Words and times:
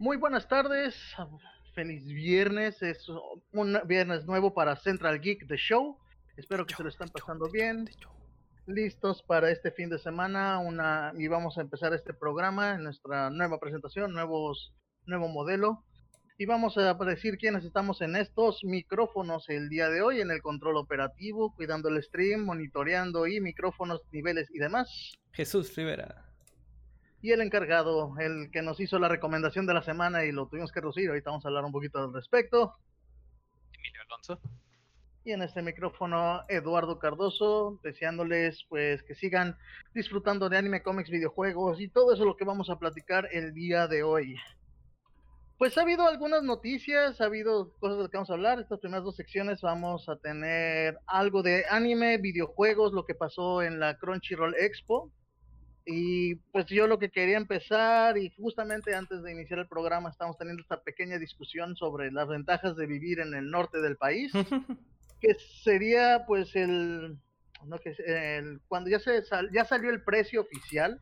Muy 0.00 0.16
buenas 0.16 0.46
tardes, 0.46 0.94
feliz 1.74 2.04
viernes, 2.06 2.80
es 2.82 3.04
un 3.50 3.80
viernes 3.84 4.26
nuevo 4.26 4.54
para 4.54 4.76
Central 4.76 5.20
Geek 5.20 5.48
The 5.48 5.56
Show. 5.56 5.98
Espero 6.36 6.64
que 6.64 6.76
se 6.76 6.84
lo 6.84 6.88
están 6.88 7.08
pasando 7.08 7.50
bien. 7.50 7.90
Listos 8.68 9.24
para 9.24 9.50
este 9.50 9.72
fin 9.72 9.90
de 9.90 9.98
semana 9.98 10.60
una 10.60 11.12
y 11.18 11.26
vamos 11.26 11.58
a 11.58 11.62
empezar 11.62 11.94
este 11.94 12.14
programa 12.14 12.76
en 12.76 12.84
nuestra 12.84 13.30
nueva 13.30 13.58
presentación, 13.58 14.12
nuevo 14.12 14.54
modelo. 15.06 15.82
Y 16.38 16.46
vamos 16.46 16.78
a 16.78 16.94
decir 16.94 17.36
quiénes 17.36 17.64
estamos 17.64 18.00
en 18.00 18.14
estos 18.14 18.62
micrófonos 18.62 19.48
el 19.48 19.68
día 19.68 19.88
de 19.88 20.00
hoy, 20.00 20.20
en 20.20 20.30
el 20.30 20.42
control 20.42 20.76
operativo, 20.76 21.52
cuidando 21.56 21.88
el 21.88 22.00
stream, 22.04 22.44
monitoreando 22.44 23.26
y 23.26 23.40
micrófonos, 23.40 24.02
niveles 24.12 24.48
y 24.52 24.60
demás. 24.60 25.18
Jesús 25.32 25.74
Rivera. 25.74 26.27
Y 27.20 27.32
el 27.32 27.40
encargado, 27.40 28.14
el 28.18 28.50
que 28.52 28.62
nos 28.62 28.78
hizo 28.78 28.98
la 28.98 29.08
recomendación 29.08 29.66
de 29.66 29.74
la 29.74 29.82
semana 29.82 30.24
y 30.24 30.32
lo 30.32 30.46
tuvimos 30.46 30.70
que 30.70 30.80
reducir, 30.80 31.08
ahorita 31.08 31.30
vamos 31.30 31.44
a 31.44 31.48
hablar 31.48 31.64
un 31.64 31.72
poquito 31.72 31.98
al 31.98 32.12
respecto. 32.12 32.74
Emilio 33.72 34.02
Alonso. 34.06 34.40
Y 35.24 35.32
en 35.32 35.42
este 35.42 35.60
micrófono, 35.60 36.44
Eduardo 36.48 36.98
Cardoso, 36.98 37.80
deseándoles 37.82 38.64
pues 38.68 39.02
que 39.02 39.14
sigan 39.14 39.58
disfrutando 39.94 40.48
de 40.48 40.58
anime, 40.58 40.82
cómics, 40.82 41.10
videojuegos 41.10 41.80
y 41.80 41.88
todo 41.88 42.14
eso 42.14 42.24
lo 42.24 42.36
que 42.36 42.44
vamos 42.44 42.70
a 42.70 42.78
platicar 42.78 43.28
el 43.32 43.52
día 43.52 43.88
de 43.88 44.04
hoy. 44.04 44.36
Pues 45.58 45.76
ha 45.76 45.82
habido 45.82 46.06
algunas 46.06 46.44
noticias, 46.44 47.20
ha 47.20 47.24
habido 47.24 47.72
cosas 47.80 47.96
de 47.96 48.02
las 48.04 48.10
que 48.12 48.16
vamos 48.16 48.30
a 48.30 48.34
hablar. 48.34 48.60
Estas 48.60 48.78
primeras 48.78 49.04
dos 49.04 49.16
secciones 49.16 49.60
vamos 49.60 50.08
a 50.08 50.14
tener 50.16 50.96
algo 51.04 51.42
de 51.42 51.64
anime, 51.68 52.16
videojuegos, 52.18 52.92
lo 52.92 53.04
que 53.04 53.16
pasó 53.16 53.60
en 53.62 53.80
la 53.80 53.98
Crunchyroll 53.98 54.54
Expo. 54.54 55.10
Y 55.90 56.34
pues 56.52 56.66
yo 56.66 56.86
lo 56.86 56.98
que 56.98 57.08
quería 57.08 57.38
empezar, 57.38 58.18
y 58.18 58.28
justamente 58.36 58.94
antes 58.94 59.22
de 59.22 59.32
iniciar 59.32 59.60
el 59.60 59.68
programa, 59.68 60.10
estamos 60.10 60.36
teniendo 60.36 60.60
esta 60.60 60.82
pequeña 60.82 61.18
discusión 61.18 61.76
sobre 61.76 62.12
las 62.12 62.28
ventajas 62.28 62.76
de 62.76 62.86
vivir 62.86 63.20
en 63.20 63.32
el 63.32 63.50
norte 63.50 63.80
del 63.80 63.96
país, 63.96 64.30
que 65.22 65.34
sería 65.64 66.24
pues 66.26 66.54
el, 66.56 67.16
no, 67.64 67.78
que, 67.78 67.96
el 68.04 68.60
cuando 68.68 68.90
ya, 68.90 68.98
se 68.98 69.22
ya 69.50 69.64
salió 69.64 69.88
el 69.88 70.02
precio 70.02 70.42
oficial 70.42 71.00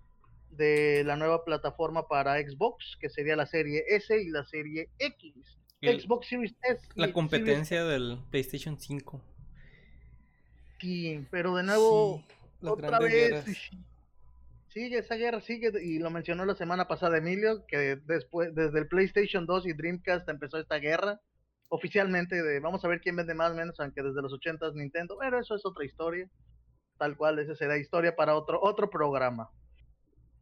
de 0.51 1.03
la 1.05 1.17
nueva 1.17 1.45
plataforma 1.45 2.07
para 2.07 2.41
Xbox, 2.41 2.97
que 3.01 3.11
sería 3.11 3.35
la 3.35 3.47
serie 3.47 3.83
S 3.89 4.17
y 4.17 4.29
la 4.31 4.45
serie 4.45 4.89
X. 5.01 5.35
Xbox 5.83 6.29
Series 6.29 6.55
S. 6.63 6.89
La 6.95 7.13
competencia 7.13 7.85
del 7.85 8.21
PlayStation 8.31 8.79
5. 8.79 9.21
Sí, 10.81 11.27
pero 11.33 11.57
de 11.57 11.65
nuevo, 11.65 12.25
otra 12.63 13.01
vez. 13.01 13.45
Sigue 14.69 14.99
esa 14.99 15.15
guerra, 15.15 15.41
sigue, 15.41 15.71
y 15.83 15.99
lo 15.99 16.11
mencionó 16.11 16.45
la 16.45 16.55
semana 16.55 16.87
pasada 16.87 17.19
Emilio, 17.19 17.65
que 17.67 17.97
después, 18.05 18.55
desde 18.55 18.79
el 18.79 18.89
PlayStation 18.89 19.47
2 19.47 19.67
y 19.67 19.73
Dreamcast 19.73 20.29
empezó 20.29 20.59
esta 20.59 20.77
guerra, 20.77 21.21
oficialmente 21.69 22.43
de 22.43 22.61
vamos 22.61 22.85
a 22.85 22.89
ver 22.89 23.01
quién 23.01 23.17
vende 23.17 23.35
más 23.35 23.53
o 23.53 23.55
menos, 23.55 23.79
aunque 23.81 24.03
desde 24.03 24.21
los 24.23 24.33
80 24.33 24.73
Nintendo, 24.75 25.17
pero 25.19 25.41
eso 25.41 25.55
es 25.55 25.65
otra 25.65 25.85
historia, 25.85 26.29
tal 26.99 27.17
cual, 27.17 27.39
esa 27.39 27.55
será 27.55 27.79
historia 27.79 28.15
para 28.15 28.37
otro, 28.37 28.61
otro 28.61 28.91
programa. 28.91 29.51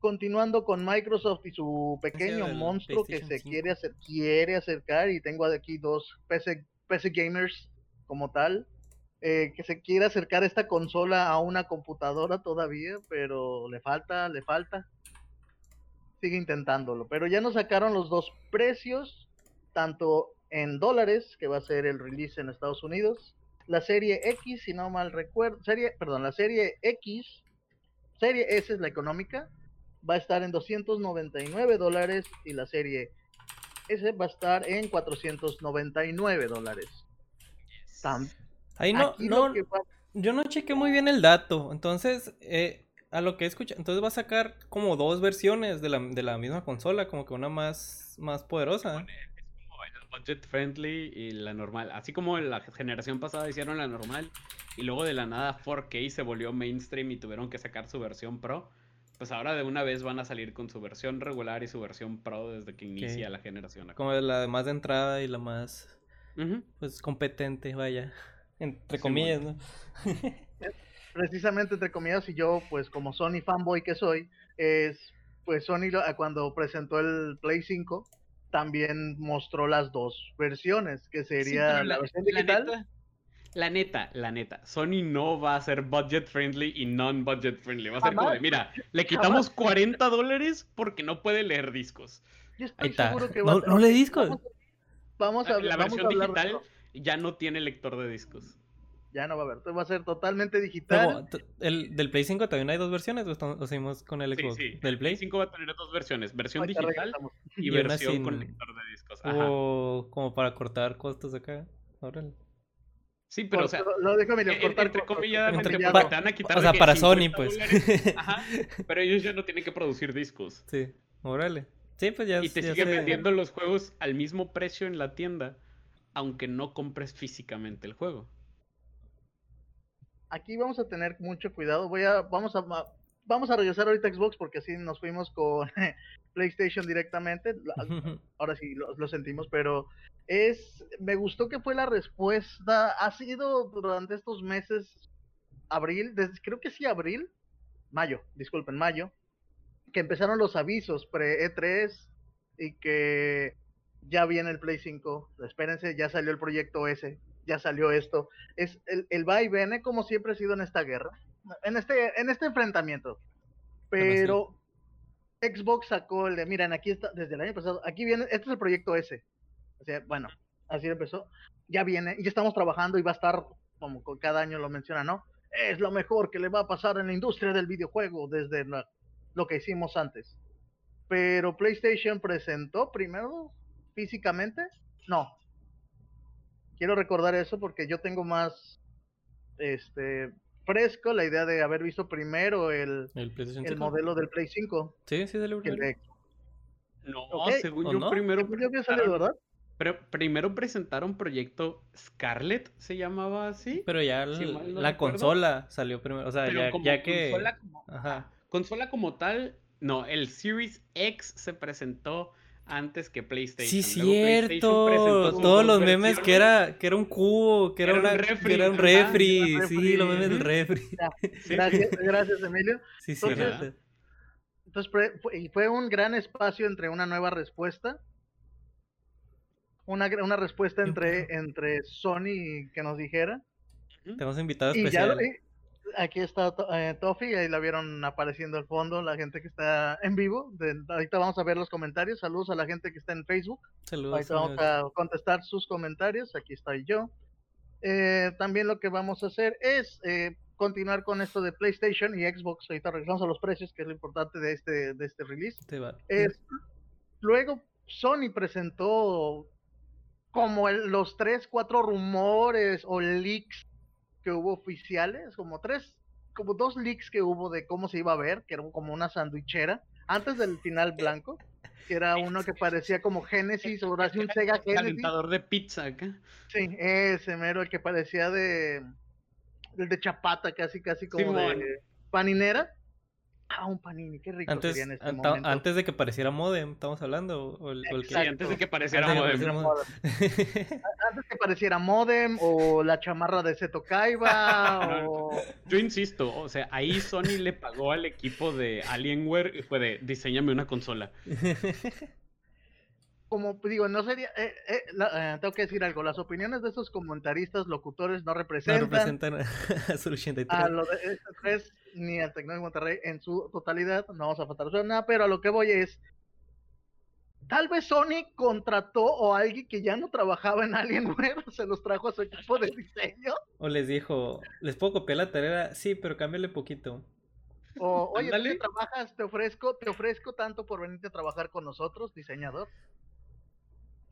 Continuando 0.00 0.64
con 0.64 0.84
Microsoft 0.84 1.47
y 1.47 1.52
su 1.52 1.98
pequeño 2.02 2.48
monstruo 2.48 3.05
que 3.05 3.25
se 3.25 3.41
quiere, 3.41 3.70
hacer, 3.70 3.95
quiere 4.05 4.56
acercar, 4.56 5.11
y 5.11 5.20
tengo 5.20 5.45
aquí 5.45 5.78
dos 5.78 6.19
PC, 6.28 6.67
PC 6.89 7.11
gamers 7.11 7.70
como 8.06 8.30
tal, 8.30 8.67
eh, 9.20 9.53
que 9.57 9.62
se 9.62 9.81
quiere 9.81 10.05
acercar 10.05 10.45
esta 10.45 10.69
consola 10.69 11.29
a 11.29 11.39
una 11.39 11.65
computadora 11.65 12.43
todavía, 12.43 12.98
pero 13.09 13.69
le 13.69 13.81
falta, 13.81 14.29
le 14.29 14.43
falta. 14.43 14.87
Sigue 16.20 16.37
intentándolo, 16.37 17.07
pero 17.07 17.27
ya 17.27 17.41
nos 17.41 17.55
sacaron 17.55 17.92
los 17.92 18.09
dos 18.09 18.33
precios, 18.51 19.29
tanto 19.73 20.35
en 20.51 20.79
dólares, 20.79 21.37
que 21.39 21.47
va 21.47 21.59
a 21.59 21.62
ser 21.62 21.87
el 21.87 21.98
release 21.98 22.41
en 22.41 22.48
Estados 22.48 22.83
Unidos, 22.83 23.35
la 23.67 23.81
serie 23.81 24.20
X, 24.25 24.62
si 24.62 24.75
no 24.75 24.91
mal 24.91 25.11
recuerdo, 25.12 25.62
serie, 25.65 25.92
perdón, 25.98 26.23
la 26.23 26.33
serie 26.33 26.74
X, 26.83 27.42
serie 28.20 28.47
S 28.48 28.73
es 28.73 28.80
la 28.80 28.89
económica, 28.89 29.48
va 30.08 30.14
a 30.14 30.19
estar 30.19 30.42
en 30.42 30.51
299 30.51 31.79
dólares 31.79 32.27
y 32.45 32.53
la 32.53 32.67
serie 32.67 33.11
S 33.89 34.13
va 34.13 34.27
a 34.27 34.29
estar 34.29 34.69
en 34.69 34.89
499 34.89 36.47
dólares. 36.47 36.89
Ahí 38.77 38.92
no, 38.92 39.14
no 39.18 39.52
yo 40.14 40.33
no 40.33 40.45
chequé 40.45 40.74
muy 40.74 40.92
bien 40.92 41.08
el 41.08 41.20
dato, 41.23 41.70
entonces 41.73 42.35
eh, 42.40 42.86
a 43.11 43.20
lo 43.20 43.36
que 43.36 43.46
escucha, 43.46 43.74
entonces 43.77 44.02
va 44.02 44.08
a 44.08 44.12
sacar 44.12 44.57
como 44.68 44.96
dos 44.96 45.20
versiones 45.20 45.80
de 45.80 45.89
la, 45.89 45.98
de 45.98 46.23
la 46.23 46.39
misma 46.39 46.64
consola, 46.64 47.08
como 47.08 47.24
que 47.24 47.35
una 47.35 47.48
más, 47.48 48.17
más 48.18 48.45
poderosa. 48.45 49.05
Es 49.08 49.67
como 49.68 49.85
el 49.85 49.92
budget 50.12 50.46
friendly 50.46 51.12
y 51.14 51.33
la 51.33 51.52
normal, 51.52 51.90
así 51.92 52.12
como 52.12 52.39
la 52.39 52.61
generación 52.61 53.18
pasada 53.18 53.48
hicieron 53.48 53.77
la 53.77 53.89
normal 53.89 54.30
y 54.77 54.83
luego 54.83 55.05
de 55.05 55.14
la 55.14 55.27
nada 55.27 55.58
4K 55.64 56.08
se 56.11 56.23
volvió 56.23 56.52
mainstream 56.52 57.11
y 57.11 57.17
tuvieron 57.17 57.51
que 57.51 57.58
sacar 57.58 57.89
su 57.89 57.98
versión 57.98 58.41
pro 58.41 58.70
pues 59.18 59.30
ahora 59.30 59.55
de 59.55 59.62
una 59.62 59.83
vez 59.83 60.02
van 60.02 60.18
a 60.18 60.24
salir 60.24 60.52
con 60.52 60.68
su 60.68 60.80
versión 60.80 61.20
regular 61.20 61.62
y 61.62 61.68
su 61.68 61.80
versión 61.80 62.18
pro 62.18 62.51
desde 62.51 62.74
que 62.74 62.85
inicia 62.85 63.30
la 63.30 63.39
generación. 63.39 63.92
Como 63.95 64.12
la 64.12 64.46
más 64.48 64.64
de 64.64 64.73
entrada 64.73 65.23
y 65.23 65.29
la 65.29 65.39
más 65.39 65.89
pues 66.80 67.01
competente, 67.01 67.74
vaya. 67.77 68.12
Entre 68.59 68.98
comillas, 68.98 69.41
¿no? 69.41 69.57
Precisamente 71.13 71.75
entre 71.75 71.92
comillas, 71.92 72.29
y 72.29 72.35
yo, 72.35 72.63
pues 72.70 72.91
como 72.91 73.13
Sony 73.13 73.41
fanboy 73.45 73.83
que 73.83 73.95
soy, 73.95 74.29
es 74.57 74.98
pues 75.45 75.67
Sony 75.67 75.91
cuando 76.17 76.55
presentó 76.55 76.98
el 76.98 77.39
Play 77.41 77.63
5 77.63 78.05
también 78.51 79.19
mostró 79.19 79.67
las 79.67 79.92
dos 79.92 80.33
versiones, 80.39 81.09
que 81.09 81.25
sería 81.25 81.83
la, 81.83 81.98
versión 81.98 82.25
digital. 82.25 82.87
La 83.55 83.70
neta, 83.70 84.11
la 84.15 84.33
neta, 84.33 84.65
Sony 84.65 85.03
no 85.05 85.41
va 85.41 85.57
a 85.57 85.61
ser 85.61 85.83
budget 85.83 86.27
friendly 86.27 86.73
y 86.75 86.86
non-budget 86.86 87.61
friendly. 87.61 87.91
Va 87.91 87.98
a 87.98 88.01
ser 88.01 88.15
como 88.15 88.31
de, 88.31 88.41
mira, 88.41 88.73
le 88.92 89.07
quitamos 89.07 89.51
40 89.51 90.09
dólares 90.09 90.69
porque 90.75 91.03
no 91.03 91.23
puede 91.23 91.45
leer 91.45 91.71
discos. 91.73 92.23
Ahí 92.79 92.91
está. 92.91 93.13
no, 93.45 93.61
no 93.61 93.79
lee 93.79 93.91
discos. 93.91 94.31
Vamos 95.19 95.48
a, 95.48 95.61
la 95.61 95.77
versión 95.77 96.09
digital 96.09 96.61
ya 96.94 97.16
no 97.16 97.34
tiene 97.34 97.60
lector 97.60 97.96
de 97.96 98.08
discos. 98.08 98.58
Ya 99.12 99.28
no 99.28 99.36
va 99.36 99.44
a 99.44 99.46
haber, 99.46 99.77
va 99.77 99.82
a 99.82 99.84
ser 99.84 100.02
totalmente 100.02 100.60
digital. 100.60 101.28
¿El 101.60 101.94
del 101.94 102.10
Play 102.10 102.24
5 102.24 102.48
también 102.48 102.70
hay 102.70 102.78
dos 102.78 102.90
versiones 102.90 103.24
o 103.27 103.66
seguimos 103.66 104.02
con 104.02 104.22
el 104.22 104.34
Xbox? 104.34 104.56
Sí, 104.56 104.72
sí. 104.72 104.78
¿Del 104.82 104.98
Play? 104.98 105.16
5 105.16 105.38
va 105.38 105.44
a 105.44 105.50
tener 105.52 105.74
dos 105.77 105.92
versiones, 105.92 106.34
versión 106.34 106.66
digital 106.66 107.12
y, 107.56 107.70
versión 107.70 108.24
con 108.24 108.40
lector 108.40 108.74
de 108.74 108.90
discos. 108.90 109.20
O 109.24 110.08
como 110.10 110.34
para 110.34 110.55
cortar 110.55 110.96
costos 110.96 111.32
acá. 111.32 111.64
Órale. 112.00 112.34
Sí, 113.28 113.44
pero 113.44 113.64
o 113.64 113.68
sea, 113.68 113.82
lo 114.00 114.16
dejo 114.16 114.36
medio 114.36 114.52
cortar 114.61 114.86
entre 114.86 115.05
comillas, 115.05 115.52
entre, 115.52 115.76
te 115.76 115.90
van 115.90 116.28
a 116.28 116.32
quitar 116.32 116.58
o 116.58 116.61
sea, 116.61 116.72
para 116.72 116.94
Sony, 116.94 117.30
pues. 117.34 117.58
ajá, 118.16 118.44
pero 118.86 119.00
ellos 119.00 119.24
ya 119.24 119.32
no 119.32 119.44
tienen 119.44 119.64
que 119.64 119.72
producir 119.72 120.12
discos. 120.12 120.64
Sí, 120.68 120.92
órale. 121.22 121.66
Sí, 121.96 122.11
pues 122.11 122.28
ya 122.28 122.42
Y 122.44 122.48
te 122.48 122.62
siguen 122.62 122.90
vendiendo 122.90 123.30
los 123.30 123.50
juegos 123.50 123.92
al 123.98 124.14
mismo 124.14 124.52
precio 124.52 124.86
en 124.86 124.98
la 124.98 125.14
tienda, 125.14 125.56
aunque 126.14 126.48
no 126.48 126.75
compres 126.75 127.13
físicamente 127.13 127.86
el 127.86 127.92
juego. 127.92 128.29
Aquí 130.31 130.56
vamos 130.56 130.79
a 130.79 130.88
tener 130.88 131.17
mucho 131.20 131.52
cuidado. 131.52 131.88
Voy 131.88 132.02
a, 132.02 132.23
vamos 132.23 132.56
a, 132.56 132.64
vamos 133.25 133.50
a 133.50 133.56
regresar 133.56 133.87
ahorita 133.87 134.08
a 134.08 134.14
Xbox 134.14 134.37
porque 134.37 134.58
así 134.58 134.76
nos 134.76 134.99
fuimos 134.99 135.31
con 135.31 135.70
PlayStation 136.35 136.87
directamente. 136.87 137.55
Ahora 138.38 138.56
sí 138.56 138.75
lo 138.75 139.08
sentimos, 139.08 139.49
pero 139.49 139.88
es, 140.26 140.85
me 141.00 141.17
gustó 141.17 141.49
que 141.49 141.61
fue 141.61 141.75
la 141.75 141.87
respuesta, 141.87 142.91
ha 142.93 143.11
sido 143.12 143.69
durante 143.69 144.14
estos 144.14 144.43
meses, 144.43 145.11
abril, 145.69 146.14
desde, 146.14 146.41
creo 146.43 146.61
que 146.61 146.70
sí, 146.70 146.87
abril, 146.87 147.31
mayo, 147.91 148.23
disculpen, 148.35 148.76
mayo, 148.76 149.12
que 149.93 150.00
empezaron 150.00 150.38
los 150.38 150.56
avisos 150.56 151.06
pre-E3 151.06 152.08
y 152.58 152.73
que 152.75 153.56
ya 154.09 154.27
viene 154.27 154.51
el 154.51 154.61
Play 154.61 154.79
5, 154.79 155.31
espérense, 155.45 155.97
ya 155.97 156.09
salió 156.09 156.31
el 156.31 156.39
proyecto 156.39 156.87
S, 156.87 157.19
ya 157.47 157.59
salió 157.59 157.91
esto. 157.91 158.29
Es 158.56 158.81
el, 158.87 159.06
el 159.11 159.29
va 159.29 159.43
y 159.43 159.49
viene 159.49 159.83
como 159.83 160.05
siempre 160.05 160.33
ha 160.33 160.37
sido 160.37 160.55
en 160.55 160.61
esta 160.61 160.83
guerra, 160.83 161.11
en 161.62 161.77
este, 161.77 162.21
en 162.21 162.31
este 162.31 162.47
enfrentamiento. 162.47 163.21
Pero 163.91 164.59
Xbox 165.41 165.89
sacó 165.89 166.27
el 166.29 166.37
de, 166.37 166.47
miren, 166.47 166.73
aquí 166.73 166.91
está, 166.91 167.11
desde 167.15 167.35
el 167.35 167.41
año 167.41 167.55
pasado, 167.55 167.81
aquí 167.85 168.05
viene, 168.05 168.25
este 168.25 168.43
es 168.43 168.49
el 168.49 168.59
proyecto 168.59 168.97
S 168.97 169.23
bueno, 170.07 170.29
así 170.69 170.89
empezó. 170.89 171.29
Ya 171.69 171.85
viene, 171.85 172.17
ya 172.21 172.29
estamos 172.29 172.55
trabajando 172.55 172.99
y 172.99 173.03
va 173.03 173.12
a 173.12 173.15
estar, 173.15 173.45
como 173.79 174.03
cada 174.19 174.41
año 174.41 174.59
lo 174.59 174.69
menciona, 174.69 175.05
¿no? 175.05 175.25
Es 175.50 175.79
lo 175.81 175.91
mejor 175.91 176.31
que 176.31 176.39
le 176.39 176.49
va 176.49 176.61
a 176.61 176.67
pasar 176.67 176.99
en 176.99 177.07
la 177.07 177.12
industria 177.12 177.53
del 177.53 177.67
videojuego 177.67 178.29
desde 178.29 178.65
lo 179.35 179.47
que 179.47 179.57
hicimos 179.57 179.97
antes. 179.97 180.37
Pero 181.09 181.57
PlayStation 181.57 182.21
presentó 182.21 182.91
primero 182.91 183.53
físicamente. 183.94 184.62
No. 185.08 185.37
Quiero 186.76 186.94
recordar 186.94 187.35
eso 187.35 187.58
porque 187.58 187.87
yo 187.88 188.00
tengo 188.00 188.25
más 188.25 188.81
este 189.58 190.32
fresco 190.67 191.12
la 191.12 191.25
idea 191.25 191.44
de 191.44 191.62
haber 191.62 191.82
visto 191.82 192.08
primero 192.08 192.73
el, 192.73 193.11
el, 193.14 193.76
modelo 193.76 194.14
del 194.14 194.29
Play 194.29 194.49
5. 194.49 194.96
Sí, 195.06 195.26
sí, 195.26 195.38
del 195.38 195.61
No, 197.05 197.29
según 197.61 197.93
yo 197.93 198.11
primero. 198.11 198.46
¿verdad? 198.46 199.35
Pero 199.76 199.99
primero 200.11 200.55
presentaron 200.55 201.17
proyecto 201.17 201.82
Scarlet, 201.97 202.73
se 202.79 202.97
llamaba 202.97 203.49
así. 203.49 203.82
Pero 203.85 204.02
ya 204.02 204.25
la 204.26 204.97
consola 204.97 205.67
salió 205.69 206.00
primero. 206.00 206.29
O 206.29 206.32
sea, 206.32 206.47
ya, 206.82 207.02
que. 207.02 207.31
Consola 207.31 207.58
como, 207.58 207.85
consola 208.49 208.90
como 208.90 209.14
tal, 209.14 209.56
no, 209.81 210.06
el 210.06 210.29
Series 210.29 210.82
X 210.94 211.35
se 211.37 211.55
presentó 211.55 212.32
antes 212.66 213.11
que 213.11 213.22
PlayStation. 213.22 213.69
Sí, 213.69 213.82
cierto. 213.82 215.32
Todos 215.40 215.64
los 215.64 215.81
memes 215.81 216.19
que 216.19 216.34
era, 216.34 216.76
que 216.78 216.87
era 216.87 216.96
un 216.96 217.05
cubo, 217.05 217.75
que 217.75 217.82
era, 217.82 217.94
un 217.94 218.02
refri. 218.02 218.46
Que 218.46 218.55
era 218.55 218.70
un 218.70 218.78
refri. 218.78 219.58
Sí, 219.69 219.96
los 219.96 220.08
memes 220.08 220.31
del 220.31 220.40
refri. 220.40 220.82
Gracias, 221.49 221.90
gracias, 221.90 222.43
Emilio. 222.43 222.81
Sí, 223.00 223.14
sí, 223.14 223.26
entonces, 223.28 223.75
entonces 224.66 224.93
fue, 225.52 225.69
un 225.69 225.88
gran 225.88 226.14
espacio 226.14 226.66
entre 226.66 226.88
una 226.88 227.06
nueva 227.06 227.31
respuesta 227.31 228.00
una, 229.87 230.11
una 230.22 230.37
respuesta 230.37 230.82
entre, 230.82 231.26
entre 231.34 231.82
Sony 231.82 232.70
que 232.72 232.82
nos 232.82 232.96
dijera. 232.96 233.43
Tenemos 234.02 234.38
invitados 234.38 234.76
especiales. 234.76 235.40
Aquí 235.96 236.20
está 236.20 236.55
eh, 236.73 236.96
Tofi, 237.00 237.35
ahí 237.35 237.49
la 237.49 237.58
vieron 237.58 238.05
apareciendo 238.05 238.58
al 238.58 238.67
fondo, 238.67 239.02
la 239.02 239.17
gente 239.17 239.41
que 239.41 239.49
está 239.49 239.99
en 240.02 240.17
vivo. 240.17 240.52
ahorita 240.88 241.19
vamos 241.19 241.38
a 241.38 241.43
ver 241.43 241.56
los 241.56 241.69
comentarios. 241.69 242.20
Saludos 242.20 242.50
a 242.50 242.55
la 242.55 242.67
gente 242.67 242.93
que 242.93 242.99
está 242.99 243.12
en 243.12 243.25
Facebook. 243.25 243.61
Saludos. 243.85 244.14
Ahorita 244.14 244.35
vamos 244.35 244.58
a 244.58 244.82
contestar 244.94 245.43
sus 245.43 245.67
comentarios. 245.67 246.35
Aquí 246.37 246.55
estoy 246.55 246.85
yo. 246.85 247.11
Eh, 247.82 248.32
también 248.38 248.67
lo 248.67 248.81
que 248.81 248.88
vamos 248.88 249.23
a 249.23 249.26
hacer 249.26 249.56
es 249.61 250.00
eh, 250.05 250.37
continuar 250.56 251.05
con 251.05 251.20
esto 251.20 251.43
de 251.43 251.52
PlayStation 251.52 252.19
y 252.19 252.23
Xbox. 252.23 252.67
Ahorita 252.70 252.90
regresamos 252.90 253.23
a 253.23 253.26
los 253.26 253.38
precios, 253.38 253.73
que 253.73 253.82
es 253.82 253.88
lo 253.88 253.94
importante 253.94 254.38
de 254.38 254.52
este, 254.52 254.94
de 254.94 255.05
este 255.05 255.25
release. 255.25 255.58
Es, 256.08 256.40
luego 257.20 257.61
Sony 257.87 258.31
presentó 258.35 259.47
como 260.31 260.70
los 260.70 261.17
tres, 261.17 261.47
cuatro 261.47 261.82
rumores 261.82 262.82
o 262.87 263.00
leaks 263.00 263.67
que 264.25 264.32
hubo 264.32 264.55
oficiales, 264.55 265.37
como 265.37 265.61
tres, 265.61 265.94
como 266.35 266.55
dos 266.55 266.76
leaks 266.76 267.11
que 267.11 267.23
hubo 267.23 267.50
de 267.50 267.67
cómo 267.67 267.88
se 267.88 267.99
iba 267.99 268.12
a 268.12 268.17
ver, 268.17 268.43
que 268.49 268.55
era 268.55 268.65
como 268.73 268.93
una 268.93 269.09
sandwichera, 269.09 269.82
antes 270.06 270.38
del 270.38 270.59
final 270.59 270.93
blanco, 270.99 271.38
que 271.87 271.94
era 271.94 272.17
uno 272.17 272.43
que 272.43 272.55
parecía 272.55 273.03
como 273.03 273.23
Genesis 273.23 273.82
o 273.82 273.94
así 274.00 274.19
un 274.19 274.29
Sega 274.31 274.55
Genesis. 274.55 274.75
Calentador 274.75 275.29
de 275.29 275.41
pizza 275.41 275.85
acá. 275.85 276.19
Sí, 276.49 276.67
ese 276.79 277.37
mero, 277.37 277.62
el 277.62 277.69
que 277.69 277.79
parecía 277.79 278.31
de, 278.31 278.82
el 279.76 279.88
de 279.88 280.00
chapata, 280.00 280.53
casi, 280.53 280.81
casi 280.81 281.09
como 281.09 281.38
de 281.38 281.81
paninera. 282.11 282.75
Ah, 283.49 283.67
un 283.67 283.79
panini, 283.79 284.19
qué 284.19 284.32
rico 284.32 284.50
antes, 284.50 284.73
sería 284.73 284.85
en 284.85 284.93
este 284.93 285.12
momento. 285.12 285.49
Antes 285.49 285.76
de 285.76 285.85
que 285.85 285.93
pareciera 285.93 286.31
modem, 286.31 286.73
¿estamos 286.73 287.00
hablando? 287.02 287.56
O 287.61 287.70
el, 287.70 287.85
sí, 288.08 288.14
antes 288.14 288.49
de 288.49 288.56
que 288.56 288.67
pareciera 288.67 289.14
modem. 289.14 289.41
antes 290.02 291.17
de 291.17 291.23
que 291.29 291.37
pareciera 291.38 291.79
modem, 291.79 292.38
o 292.41 292.82
la 292.82 292.99
chamarra 292.99 293.43
de 293.43 293.55
Seto 293.55 293.85
Kaiba, 293.85 295.05
o... 295.08 295.41
Yo 295.67 295.79
insisto, 295.79 296.37
o 296.37 296.49
sea, 296.49 296.69
ahí 296.73 297.00
Sony 297.00 297.38
le 297.38 297.52
pagó 297.52 297.93
al 297.93 298.05
equipo 298.06 298.52
de 298.52 298.82
Alienware 298.88 299.55
y 299.55 299.62
fue 299.62 299.79
de, 299.79 299.99
diseñame 300.02 300.50
una 300.50 300.67
consola. 300.67 301.11
como 303.35 303.59
digo, 303.65 303.89
no 303.89 304.05
sería, 304.05 304.29
eh, 304.37 304.55
eh, 304.69 304.83
eh, 304.97 305.39
tengo 305.41 305.53
que 305.53 305.63
decir 305.63 305.83
algo, 305.83 306.05
las 306.05 306.21
opiniones 306.21 306.63
de 306.63 306.69
esos 306.69 306.89
comentaristas, 306.89 307.67
locutores, 307.67 308.23
no 308.23 308.33
representan, 308.33 308.89
no 308.89 308.97
representan 308.97 309.35
a 309.93 309.99
su 309.99 310.11
83. 310.11 310.47
A 310.57 310.69
lo 310.69 310.85
de 310.85 310.95
este 310.95 311.31
tres, 311.43 311.75
ni 311.97 312.21
al 312.21 312.33
Tecnológico 312.33 312.63
Monterrey 312.63 313.01
en 313.03 313.21
su 313.21 313.51
totalidad, 313.51 314.07
no 314.07 314.29
vamos 314.29 314.39
a 314.39 314.47
faltar 314.47 314.85
nada, 314.85 315.05
pero 315.05 315.25
a 315.25 315.27
lo 315.27 315.41
que 315.41 315.49
voy 315.49 315.73
es, 315.73 315.99
tal 317.49 317.67
vez 317.67 317.87
Sony 317.87 318.25
contrató 318.37 319.03
o 319.03 319.35
alguien 319.35 319.67
que 319.67 319.83
ya 319.83 319.97
no 319.97 320.11
trabajaba 320.11 320.65
en 320.65 320.77
Alienware 320.77 321.43
se 321.51 321.67
los 321.67 321.83
trajo 321.83 322.11
a 322.11 322.13
su 322.13 322.23
equipo 322.23 322.57
de 322.59 322.69
diseño. 322.69 323.35
O 323.59 323.69
les 323.69 323.89
dijo, 323.89 324.43
¿les 324.61 324.77
puedo 324.77 324.93
copiar 324.93 325.17
la 325.17 325.33
tarea? 325.33 325.75
Sí, 325.75 325.97
pero 325.97 326.17
cámbiale 326.17 326.49
poquito. 326.49 327.05
O, 327.81 328.13
oye, 328.15 328.31
¿tú 328.31 328.59
trabajas? 328.59 329.17
Te 329.17 329.25
ofrezco, 329.25 329.75
te 329.75 329.91
ofrezco 329.91 330.35
tanto 330.35 330.65
por 330.65 330.83
venirte 330.83 331.09
a 331.09 331.11
trabajar 331.11 331.51
con 331.51 331.65
nosotros, 331.65 332.15
diseñador 332.15 332.69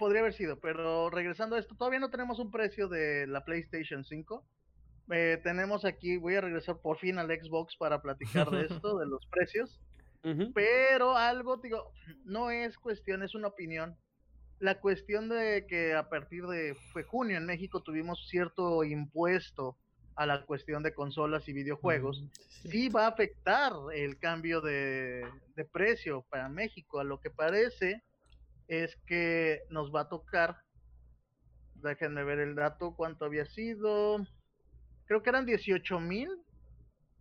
podría 0.02 0.22
haber 0.22 0.34
sido, 0.34 0.58
pero 0.58 1.10
regresando 1.10 1.54
a 1.54 1.60
esto, 1.60 1.76
todavía 1.76 2.00
no 2.00 2.10
tenemos 2.10 2.40
un 2.40 2.50
precio 2.50 2.88
de 2.88 3.24
la 3.28 3.44
PlayStation 3.44 4.04
5. 4.04 4.44
Eh, 5.12 5.40
tenemos 5.44 5.84
aquí, 5.84 6.16
voy 6.16 6.34
a 6.34 6.40
regresar 6.40 6.78
por 6.78 6.98
fin 6.98 7.20
al 7.20 7.28
Xbox 7.28 7.76
para 7.76 8.02
platicar 8.02 8.50
de 8.50 8.62
esto, 8.62 8.98
de 8.98 9.06
los 9.06 9.24
precios. 9.26 9.80
Pero 10.54 11.16
algo, 11.16 11.58
digo, 11.58 11.92
no 12.24 12.50
es 12.50 12.76
cuestión, 12.78 13.22
es 13.22 13.36
una 13.36 13.46
opinión. 13.46 13.96
La 14.58 14.80
cuestión 14.80 15.28
de 15.28 15.66
que 15.68 15.94
a 15.94 16.08
partir 16.08 16.48
de 16.48 16.74
fue 16.92 17.04
junio 17.04 17.36
en 17.36 17.46
México 17.46 17.80
tuvimos 17.80 18.26
cierto 18.28 18.82
impuesto 18.82 19.76
a 20.16 20.26
la 20.26 20.44
cuestión 20.44 20.82
de 20.82 20.94
consolas 20.94 21.48
y 21.48 21.52
videojuegos, 21.52 22.24
sí. 22.64 22.88
va 22.88 23.04
a 23.04 23.10
afectar 23.10 23.72
el 23.94 24.18
cambio 24.18 24.60
de, 24.60 25.24
de 25.54 25.64
precio 25.64 26.26
para 26.28 26.48
México. 26.48 26.98
A 26.98 27.04
lo 27.04 27.20
que 27.20 27.30
parece, 27.30 28.02
es 28.68 28.96
que 29.06 29.62
nos 29.70 29.94
va 29.94 30.02
a 30.02 30.08
tocar, 30.08 30.62
déjenme 31.74 32.24
ver 32.24 32.38
el 32.38 32.54
dato, 32.54 32.94
cuánto 32.94 33.24
había 33.24 33.44
sido, 33.44 34.26
creo 35.06 35.22
que 35.22 35.30
eran 35.30 35.46
18 35.46 36.00
mil, 36.00 36.30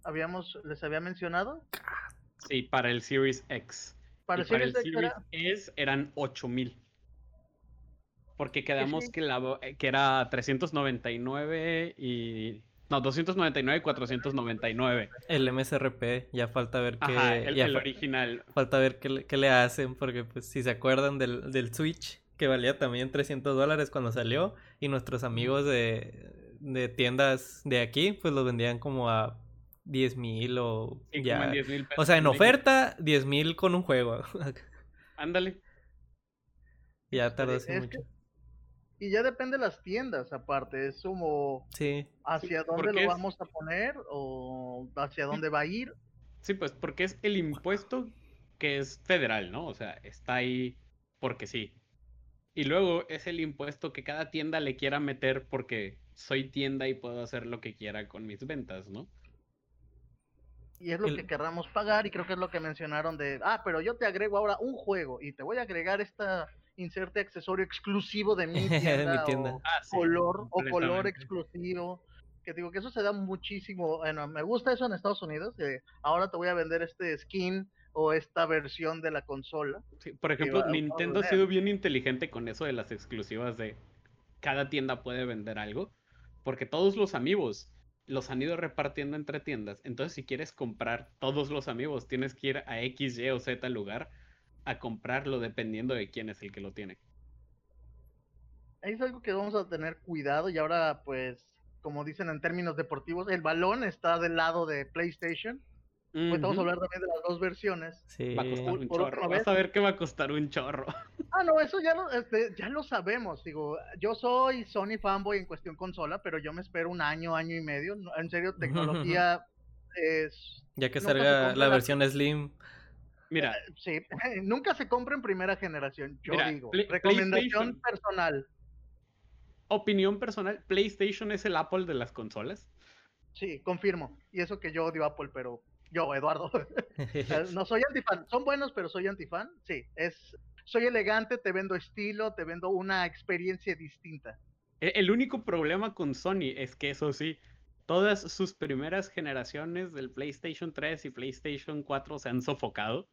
habíamos, 0.03 0.57
les 0.63 0.83
había 0.83 0.99
mencionado. 0.99 1.63
Sí, 2.47 2.63
para 2.63 2.89
el 2.89 3.01
Series 3.01 3.45
X. 3.49 3.97
Para, 4.25 4.41
el, 4.43 4.47
Series, 4.47 4.75
X 5.31 5.73
eran 5.75 6.11
8 6.15 6.47
mil. 6.47 6.77
Porque 8.37 8.63
quedamos 8.63 9.09
que, 9.09 9.21
la, 9.21 9.59
que 9.77 9.87
era 9.87 10.27
399 10.31 11.95
y 11.97 12.63
no, 12.91 12.99
299 12.99 13.77
y 13.77 13.81
499. 13.81 15.09
El 15.29 15.51
MSRP, 15.51 16.27
ya 16.33 16.49
falta 16.49 16.81
ver 16.81 16.99
qué. 16.99 17.45
el, 17.47 17.75
original. 17.77 18.43
Falta 18.53 18.79
ver 18.79 18.99
qué, 18.99 19.37
le 19.37 19.49
hacen, 19.49 19.95
porque 19.95 20.25
pues 20.25 20.45
si 20.45 20.61
se 20.61 20.69
acuerdan 20.69 21.17
del, 21.17 21.51
del 21.51 21.73
Switch, 21.73 22.21
que 22.35 22.47
valía 22.47 22.77
también 22.77 23.09
300 23.09 23.55
dólares 23.55 23.89
cuando 23.89 24.11
salió, 24.11 24.55
y 24.81 24.89
nuestros 24.89 25.23
amigos 25.23 25.63
de, 25.63 26.57
de 26.59 26.89
tiendas 26.89 27.61
de 27.63 27.79
aquí, 27.79 28.11
pues 28.11 28.33
los 28.33 28.43
vendían 28.45 28.77
como 28.77 29.09
a 29.09 29.39
10 29.85 30.17
mil 30.17 30.57
o 30.59 31.01
ya. 31.13 31.53
o 31.95 32.05
sea, 32.05 32.17
en 32.17 32.27
oferta, 32.27 32.97
10 32.99 33.25
mil 33.25 33.55
con 33.55 33.73
un 33.73 33.83
juego. 33.83 34.21
Ándale. 35.15 35.61
Ya 37.09 37.33
tardó 37.35 37.55
así 37.55 37.71
mucho. 37.71 37.99
Y 39.01 39.09
ya 39.09 39.23
depende 39.23 39.57
de 39.57 39.63
las 39.63 39.81
tiendas, 39.81 40.31
aparte, 40.31 40.89
es 40.89 41.01
como 41.01 41.67
sí. 41.75 42.07
hacia 42.23 42.61
dónde 42.61 42.93
lo 42.93 43.07
vamos 43.07 43.35
a 43.41 43.45
poner 43.45 43.95
o 44.07 44.87
hacia 44.95 45.25
dónde 45.25 45.49
va 45.49 45.61
a 45.61 45.65
ir. 45.65 45.95
Sí, 46.41 46.53
pues 46.53 46.71
porque 46.71 47.05
es 47.05 47.17
el 47.23 47.35
impuesto 47.35 48.07
que 48.59 48.77
es 48.77 49.01
federal, 49.03 49.51
¿no? 49.51 49.65
O 49.65 49.73
sea, 49.73 49.93
está 50.03 50.35
ahí 50.35 50.77
porque 51.19 51.47
sí. 51.47 51.73
Y 52.53 52.65
luego 52.65 53.09
es 53.09 53.25
el 53.25 53.39
impuesto 53.39 53.91
que 53.91 54.03
cada 54.03 54.29
tienda 54.29 54.59
le 54.59 54.75
quiera 54.75 54.99
meter 54.99 55.47
porque 55.47 55.97
soy 56.13 56.49
tienda 56.49 56.87
y 56.87 56.93
puedo 56.93 57.23
hacer 57.23 57.47
lo 57.47 57.59
que 57.59 57.75
quiera 57.75 58.07
con 58.07 58.27
mis 58.27 58.45
ventas, 58.45 58.87
¿no? 58.87 59.07
Y 60.79 60.91
es 60.91 60.99
lo 60.99 61.07
que 61.07 61.25
querramos 61.25 61.67
pagar 61.69 62.05
y 62.05 62.11
creo 62.11 62.27
que 62.27 62.33
es 62.33 62.39
lo 62.39 62.51
que 62.51 62.59
mencionaron 62.59 63.17
de, 63.17 63.39
ah, 63.43 63.63
pero 63.65 63.81
yo 63.81 63.95
te 63.95 64.05
agrego 64.05 64.37
ahora 64.37 64.57
un 64.59 64.75
juego 64.75 65.19
y 65.23 65.33
te 65.33 65.41
voy 65.41 65.57
a 65.57 65.63
agregar 65.63 66.01
esta 66.01 66.47
inserte 66.77 67.19
accesorio 67.19 67.65
exclusivo 67.65 68.35
de 68.35 68.47
mi 68.47 68.67
tienda, 69.25 69.53
O, 69.53 69.61
ah, 69.63 69.81
color 69.89 70.47
o 70.49 70.63
color 70.69 71.07
exclusivo 71.07 72.03
que 72.43 72.53
digo 72.53 72.71
que 72.71 72.79
eso 72.79 72.89
se 72.89 73.03
da 73.03 73.11
muchísimo 73.11 73.99
bueno 73.99 74.27
me 74.27 74.41
gusta 74.41 74.73
eso 74.73 74.85
en 74.85 74.93
Estados 74.93 75.21
Unidos 75.21 75.55
ahora 76.01 76.31
te 76.31 76.37
voy 76.37 76.47
a 76.47 76.53
vender 76.53 76.81
este 76.81 77.17
skin 77.17 77.69
o 77.93 78.13
esta 78.13 78.45
versión 78.45 79.01
de 79.01 79.11
la 79.11 79.23
consola. 79.23 79.83
Por 80.19 80.31
ejemplo 80.31 80.65
Nintendo 80.67 81.19
ha 81.19 81.23
sido 81.23 81.47
bien 81.47 81.67
inteligente 81.67 82.29
con 82.29 82.47
eso 82.47 82.65
de 82.65 82.73
las 82.73 82.91
exclusivas 82.91 83.57
de 83.57 83.75
cada 84.39 84.69
tienda 84.69 85.03
puede 85.03 85.25
vender 85.25 85.59
algo 85.59 85.93
porque 86.43 86.65
todos 86.65 86.95
los 86.95 87.13
amigos 87.13 87.71
los 88.07 88.29
han 88.29 88.41
ido 88.41 88.57
repartiendo 88.57 89.15
entre 89.15 89.39
tiendas. 89.39 89.79
Entonces 89.83 90.13
si 90.13 90.25
quieres 90.25 90.51
comprar 90.51 91.09
todos 91.19 91.51
los 91.51 91.67
amigos 91.67 92.07
tienes 92.07 92.33
que 92.33 92.47
ir 92.47 92.57
a 92.65 92.81
X 92.81 93.19
Y 93.19 93.29
o 93.29 93.39
Z 93.39 93.67
lugar 93.69 94.09
a 94.65 94.79
comprarlo 94.79 95.39
dependiendo 95.39 95.93
de 95.93 96.09
quién 96.09 96.29
es 96.29 96.41
el 96.41 96.51
que 96.51 96.61
lo 96.61 96.73
tiene. 96.73 96.97
Es 98.81 98.99
algo 99.01 99.21
que 99.21 99.33
vamos 99.33 99.55
a 99.55 99.69
tener 99.69 99.99
cuidado 99.99 100.49
y 100.49 100.57
ahora 100.57 101.03
pues 101.03 101.51
como 101.81 102.03
dicen 102.03 102.29
en 102.29 102.39
términos 102.41 102.77
deportivos, 102.77 103.27
el 103.29 103.41
balón 103.41 103.83
está 103.83 104.19
del 104.19 104.35
lado 104.35 104.65
de 104.65 104.85
PlayStation. 104.85 105.61
Pues 106.13 106.41
vamos 106.41 106.57
a 106.57 106.61
hablar 106.61 106.77
también 106.77 107.01
de 107.01 107.07
las 107.07 107.23
dos 107.25 107.39
versiones. 107.39 108.03
Sí. 108.07 108.35
Va 108.35 108.43
a 108.43 108.49
costar 108.49 108.73
un 108.73 108.89
chorro. 108.89 109.29
Vas 109.29 109.47
a 109.47 109.53
ver 109.53 109.71
que 109.71 109.79
va 109.79 109.89
a 109.89 109.95
costar 109.95 110.31
un 110.31 110.49
chorro. 110.49 110.85
Ah, 111.33 111.45
no, 111.45 111.61
eso 111.61 111.79
ya 111.79 111.95
lo, 111.95 112.11
este, 112.11 112.53
ya 112.57 112.67
lo 112.67 112.83
sabemos. 112.83 113.41
Digo, 113.41 113.77
yo 114.01 114.13
soy 114.15 114.65
Sony 114.65 114.97
fanboy 115.01 115.37
en 115.37 115.45
cuestión 115.45 115.77
consola, 115.77 116.21
pero 116.21 116.39
yo 116.39 116.51
me 116.51 116.61
espero 116.61 116.89
un 116.89 116.99
año, 116.99 117.37
año 117.37 117.55
y 117.55 117.61
medio. 117.61 117.95
En 118.17 118.29
serio, 118.29 118.53
tecnología 118.55 119.45
es. 119.95 120.61
Ya 120.75 120.91
que 120.91 120.99
salga 120.99 121.55
la 121.55 121.69
versión 121.69 122.01
Slim. 122.01 122.51
Mira. 123.31 123.53
Eh, 123.53 123.73
sí, 123.77 124.05
nunca 124.43 124.75
se 124.75 124.87
compra 124.87 125.15
en 125.15 125.21
primera 125.23 125.55
generación, 125.55 126.19
yo 126.21 126.33
digo. 126.47 126.69
recomendación 126.89 127.79
personal. 127.81 128.45
Opinión 129.69 130.19
personal, 130.19 130.63
PlayStation 130.67 131.31
es 131.31 131.45
el 131.45 131.55
Apple 131.55 131.85
de 131.85 131.93
las 131.93 132.11
consolas. 132.11 132.69
Sí, 133.33 133.61
confirmo. 133.61 134.19
Y 134.33 134.41
eso 134.41 134.59
que 134.59 134.73
yo 134.73 134.85
odio 134.85 135.05
Apple, 135.05 135.29
pero 135.33 135.63
yo, 135.91 136.13
Eduardo. 136.13 136.51
no 137.53 137.65
soy 137.65 137.81
antifan. 137.87 138.27
Son 138.29 138.43
buenos, 138.43 138.73
pero 138.73 138.89
soy 138.89 139.07
antifan. 139.07 139.49
Sí, 139.63 139.85
es 139.95 140.37
soy 140.65 140.85
elegante, 140.85 141.37
te 141.37 141.51
vendo 141.51 141.75
estilo, 141.75 142.33
te 142.33 142.43
vendo 142.43 142.69
una 142.69 143.05
experiencia 143.05 143.75
distinta. 143.75 144.37
E, 144.81 144.91
el 144.95 145.09
único 145.09 145.43
problema 145.43 145.93
con 145.93 146.15
Sony 146.15 146.53
es 146.55 146.75
que 146.75 146.89
eso 146.89 147.13
sí, 147.13 147.37
todas 147.85 148.21
sus 148.31 148.53
primeras 148.53 149.09
generaciones 149.09 149.93
del 149.93 150.11
PlayStation 150.11 150.73
3 150.73 151.05
y 151.05 151.09
PlayStation 151.09 151.83
4 151.83 152.19
se 152.19 152.29
han 152.29 152.41
sofocado. 152.41 153.09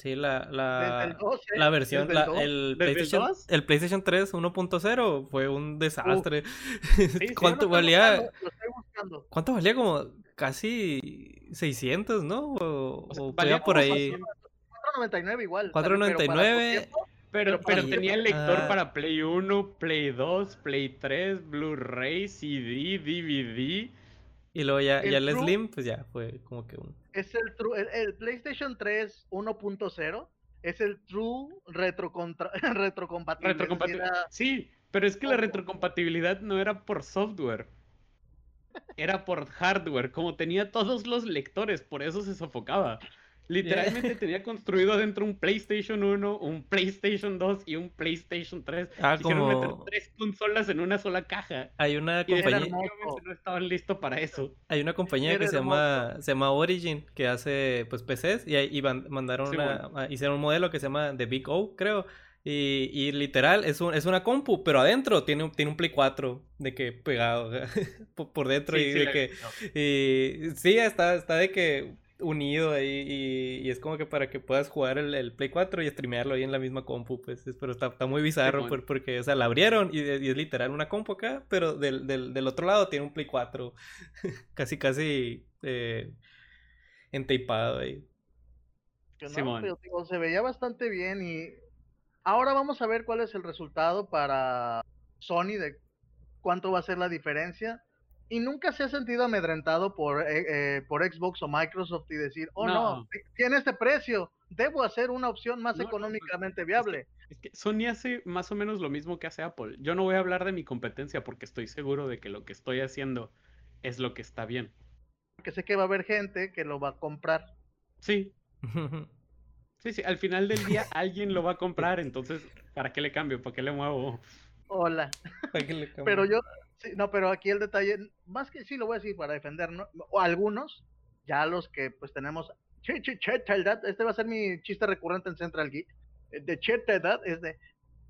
Sí, 0.00 0.14
la, 0.14 0.48
la, 0.50 1.14
la 1.56 1.68
versión, 1.68 2.08
el, 2.38 2.74
PlayStation, 2.78 3.32
el, 3.48 3.64
PlayStation 3.64 4.02
3 4.02 4.32
1.0 4.32 5.28
fue 5.28 5.46
un 5.46 5.78
desastre. 5.78 6.42
¿Cuánto 7.38 7.68
valía? 7.68 8.30
¿Cuánto 9.28 9.52
valía? 9.52 9.74
Como 9.74 10.06
casi 10.36 11.50
600, 11.52 12.24
¿no? 12.24 12.54
O, 12.54 13.08
o, 13.10 13.32
valía 13.34 13.62
por 13.62 13.76
ahí. 13.76 14.12
4.99 14.96 15.42
igual. 15.42 15.72
4.99. 15.72 16.88
Pero, 17.30 17.60
pero, 17.60 17.86
tenía 17.86 18.14
el 18.14 18.22
lector 18.22 18.58
ah. 18.62 18.68
para 18.68 18.94
Play 18.94 19.20
1, 19.20 19.74
Play 19.78 20.12
2, 20.12 20.56
Play 20.56 20.88
3, 20.98 21.46
Blu-ray, 21.46 22.26
CD, 22.26 22.98
DVD. 22.98 23.90
Y 24.54 24.64
luego 24.64 24.80
ya 24.80 25.00
el, 25.00 25.10
ya 25.10 25.18
el 25.18 25.30
Slim, 25.30 25.68
pues 25.68 25.84
ya 25.84 26.06
fue 26.10 26.40
como 26.44 26.66
que 26.66 26.78
un. 26.78 26.96
Es 27.12 27.34
el 27.34 27.54
True. 27.56 27.86
El, 27.92 28.14
PlayStation 28.14 28.76
3 28.76 29.26
1.0 29.30 30.28
es 30.62 30.80
el 30.80 31.00
True 31.06 31.54
retrocontra, 31.66 32.50
retrocompatibilidad. 32.74 34.26
Sí, 34.30 34.70
pero 34.90 35.06
es 35.06 35.16
que 35.16 35.26
la 35.26 35.36
retrocompatibilidad 35.36 36.40
no 36.40 36.58
era 36.58 36.84
por 36.84 37.02
software. 37.02 37.68
Era 38.96 39.24
por 39.24 39.46
hardware. 39.46 40.12
Como 40.12 40.36
tenía 40.36 40.70
todos 40.70 41.06
los 41.06 41.24
lectores, 41.24 41.82
por 41.82 42.02
eso 42.02 42.22
se 42.22 42.34
sofocaba. 42.34 42.98
Literalmente 43.50 44.14
tenía 44.20 44.42
construido 44.44 44.92
adentro 44.92 45.24
un 45.24 45.36
PlayStation 45.36 46.04
1, 46.04 46.38
un 46.38 46.62
PlayStation 46.62 47.36
2 47.36 47.64
y 47.66 47.74
un 47.74 47.90
PlayStation 47.90 48.64
3. 48.64 48.88
Ah, 49.00 49.16
Hicieron 49.18 49.48
meter 49.48 49.70
tres 49.86 50.12
consolas 50.16 50.68
en 50.68 50.78
una 50.78 50.98
sola 50.98 51.24
caja. 51.24 51.70
Hay 51.76 51.96
una 51.96 52.24
compañía. 52.24 52.70
no 53.24 53.32
estaban 53.32 53.68
listos 53.68 53.98
para 53.98 54.20
eso. 54.20 54.54
Hay 54.68 54.80
una 54.80 54.92
compañía 54.92 55.36
que 55.36 55.48
se 55.48 55.56
llama, 55.56 56.16
se 56.20 56.30
llama 56.30 56.52
Origin 56.52 57.04
que 57.14 57.26
hace 57.26 57.86
pues 57.90 58.04
PCs 58.04 58.46
y, 58.46 58.54
ahí 58.54 58.80
mandaron 58.82 59.48
una, 59.48 59.90
ah, 59.96 60.06
hicieron 60.08 60.36
un 60.36 60.42
modelo 60.42 60.70
que 60.70 60.78
se 60.78 60.86
llama 60.86 61.16
The 61.16 61.26
Big 61.26 61.48
O, 61.48 61.74
creo. 61.74 62.06
Y, 62.42 62.88
y, 62.94 63.12
literal, 63.12 63.64
es, 63.64 63.82
un, 63.82 63.92
es 63.92 64.06
una 64.06 64.22
compu, 64.22 64.64
pero 64.64 64.80
adentro 64.80 65.24
tiene, 65.24 65.44
un, 65.44 65.50
tiene 65.50 65.72
un 65.72 65.76
Play 65.76 65.90
4 65.90 66.42
de 66.58 66.74
que 66.74 66.92
pegado 66.92 67.50
por, 68.14 68.48
dentro 68.48 68.78
y 68.78 68.92
de 68.92 69.10
que... 69.10 69.30
Y, 69.74 70.50
sí, 70.56 70.78
está, 70.78 71.16
está 71.16 71.34
de 71.34 71.50
que 71.50 71.96
unido 72.20 72.72
ahí 72.72 73.60
y, 73.62 73.70
es 73.70 73.80
como 73.80 73.96
que 73.96 74.06
para 74.06 74.30
que 74.30 74.40
puedas 74.40 74.68
jugar 74.68 74.98
el, 74.98 75.32
Play 75.34 75.50
4 75.50 75.82
y 75.82 75.90
streamearlo 75.90 76.34
ahí 76.34 76.42
en 76.42 76.52
la 76.52 76.58
misma 76.58 76.84
compu, 76.84 77.20
pues, 77.20 77.44
pero 77.58 77.72
está, 77.72 77.86
está 77.88 78.06
muy 78.06 78.22
bizarro 78.22 78.66
porque, 78.86 79.20
o 79.20 79.22
sea, 79.22 79.34
la 79.34 79.46
abrieron 79.46 79.90
y, 79.92 80.00
es 80.00 80.36
literal 80.36 80.70
una 80.70 80.88
compu 80.88 81.12
acá, 81.12 81.44
pero 81.48 81.74
del, 81.74 82.06
del, 82.06 82.46
otro 82.46 82.66
lado 82.66 82.88
tiene 82.88 83.06
un 83.06 83.12
Play 83.12 83.26
4 83.26 83.74
casi, 84.54 84.78
casi 84.78 85.46
eh, 85.62 86.12
enteipado 87.12 87.78
ahí. 87.78 88.04
se 89.18 90.18
veía 90.18 90.42
bastante 90.42 90.88
bien 90.88 91.22
y 91.22 91.54
ahora 92.24 92.52
vamos 92.52 92.80
a 92.82 92.86
ver 92.86 93.04
cuál 93.04 93.20
es 93.20 93.34
el 93.34 93.42
resultado 93.42 94.08
para 94.08 94.82
Sony 95.18 95.58
de 95.58 95.76
cuánto 96.40 96.72
va 96.72 96.78
a 96.78 96.82
ser 96.82 96.98
la 96.98 97.08
diferencia 97.08 97.82
y 98.30 98.38
nunca 98.38 98.70
se 98.72 98.84
ha 98.84 98.88
sentido 98.88 99.24
amedrentado 99.24 99.94
por, 99.94 100.22
eh, 100.22 100.76
eh, 100.76 100.82
por 100.82 101.04
Xbox 101.04 101.42
o 101.42 101.48
Microsoft 101.48 102.08
y 102.10 102.14
decir, 102.14 102.48
oh 102.54 102.66
no. 102.68 103.08
tiene 103.34 103.56
este 103.56 103.74
precio, 103.74 104.30
debo 104.48 104.84
hacer 104.84 105.10
una 105.10 105.28
opción 105.28 105.60
más 105.60 105.78
económicamente 105.80 106.64
viable. 106.64 107.08
Es 107.28 107.38
que, 107.38 107.50
Sony 107.52 107.88
hace 107.90 108.22
más 108.24 108.50
o 108.52 108.54
menos 108.54 108.80
lo 108.80 108.88
mismo 108.88 109.18
que 109.18 109.26
hace 109.26 109.42
Apple. 109.42 109.76
Yo 109.80 109.96
no 109.96 110.04
voy 110.04 110.14
a 110.14 110.20
hablar 110.20 110.44
de 110.44 110.52
mi 110.52 110.62
competencia 110.62 111.24
porque 111.24 111.44
estoy 111.44 111.66
seguro 111.66 112.06
de 112.06 112.20
que 112.20 112.28
lo 112.28 112.44
que 112.44 112.52
estoy 112.52 112.80
haciendo 112.80 113.32
es 113.82 113.98
lo 113.98 114.14
que 114.14 114.22
está 114.22 114.46
bien. 114.46 114.72
Porque 115.34 115.50
sé 115.50 115.64
que 115.64 115.74
va 115.74 115.82
a 115.82 115.86
haber 115.86 116.04
gente 116.04 116.52
que 116.52 116.64
lo 116.64 116.78
va 116.78 116.90
a 116.90 116.98
comprar. 116.98 117.56
Sí. 117.98 118.32
sí, 119.78 119.92
sí, 119.92 120.02
al 120.04 120.18
final 120.18 120.46
del 120.46 120.64
día 120.66 120.86
alguien 120.94 121.34
lo 121.34 121.42
va 121.42 121.52
a 121.52 121.56
comprar, 121.56 121.98
entonces, 121.98 122.46
¿para 122.74 122.92
qué 122.92 123.00
le 123.00 123.10
cambio? 123.10 123.42
¿Para 123.42 123.56
qué 123.56 123.62
le 123.62 123.72
muevo? 123.72 124.20
Hola. 124.68 125.10
Pero 126.04 126.24
yo, 126.26 126.40
no, 126.96 127.10
pero 127.10 127.30
aquí 127.30 127.50
el 127.50 127.58
detalle, 127.58 127.98
más 128.26 128.50
que 128.50 128.64
sí 128.64 128.76
lo 128.76 128.86
voy 128.86 128.96
a 128.96 129.00
decir 129.00 129.16
para 129.16 129.32
defender, 129.32 129.70
¿no? 129.70 129.88
o 130.10 130.20
algunos, 130.20 130.84
ya 131.26 131.46
los 131.46 131.68
que 131.68 131.90
pues 131.90 132.12
tenemos, 132.12 132.52
este 132.82 134.04
va 134.04 134.10
a 134.10 134.14
ser 134.14 134.26
mi 134.26 134.62
chiste 134.62 134.86
recurrente 134.86 135.28
en 135.28 135.36
Central 135.36 135.70
Geek, 135.70 135.88
eh, 136.32 136.40
de 136.40 136.58
edad 136.88 137.20
es 137.24 137.40
de, 137.40 137.58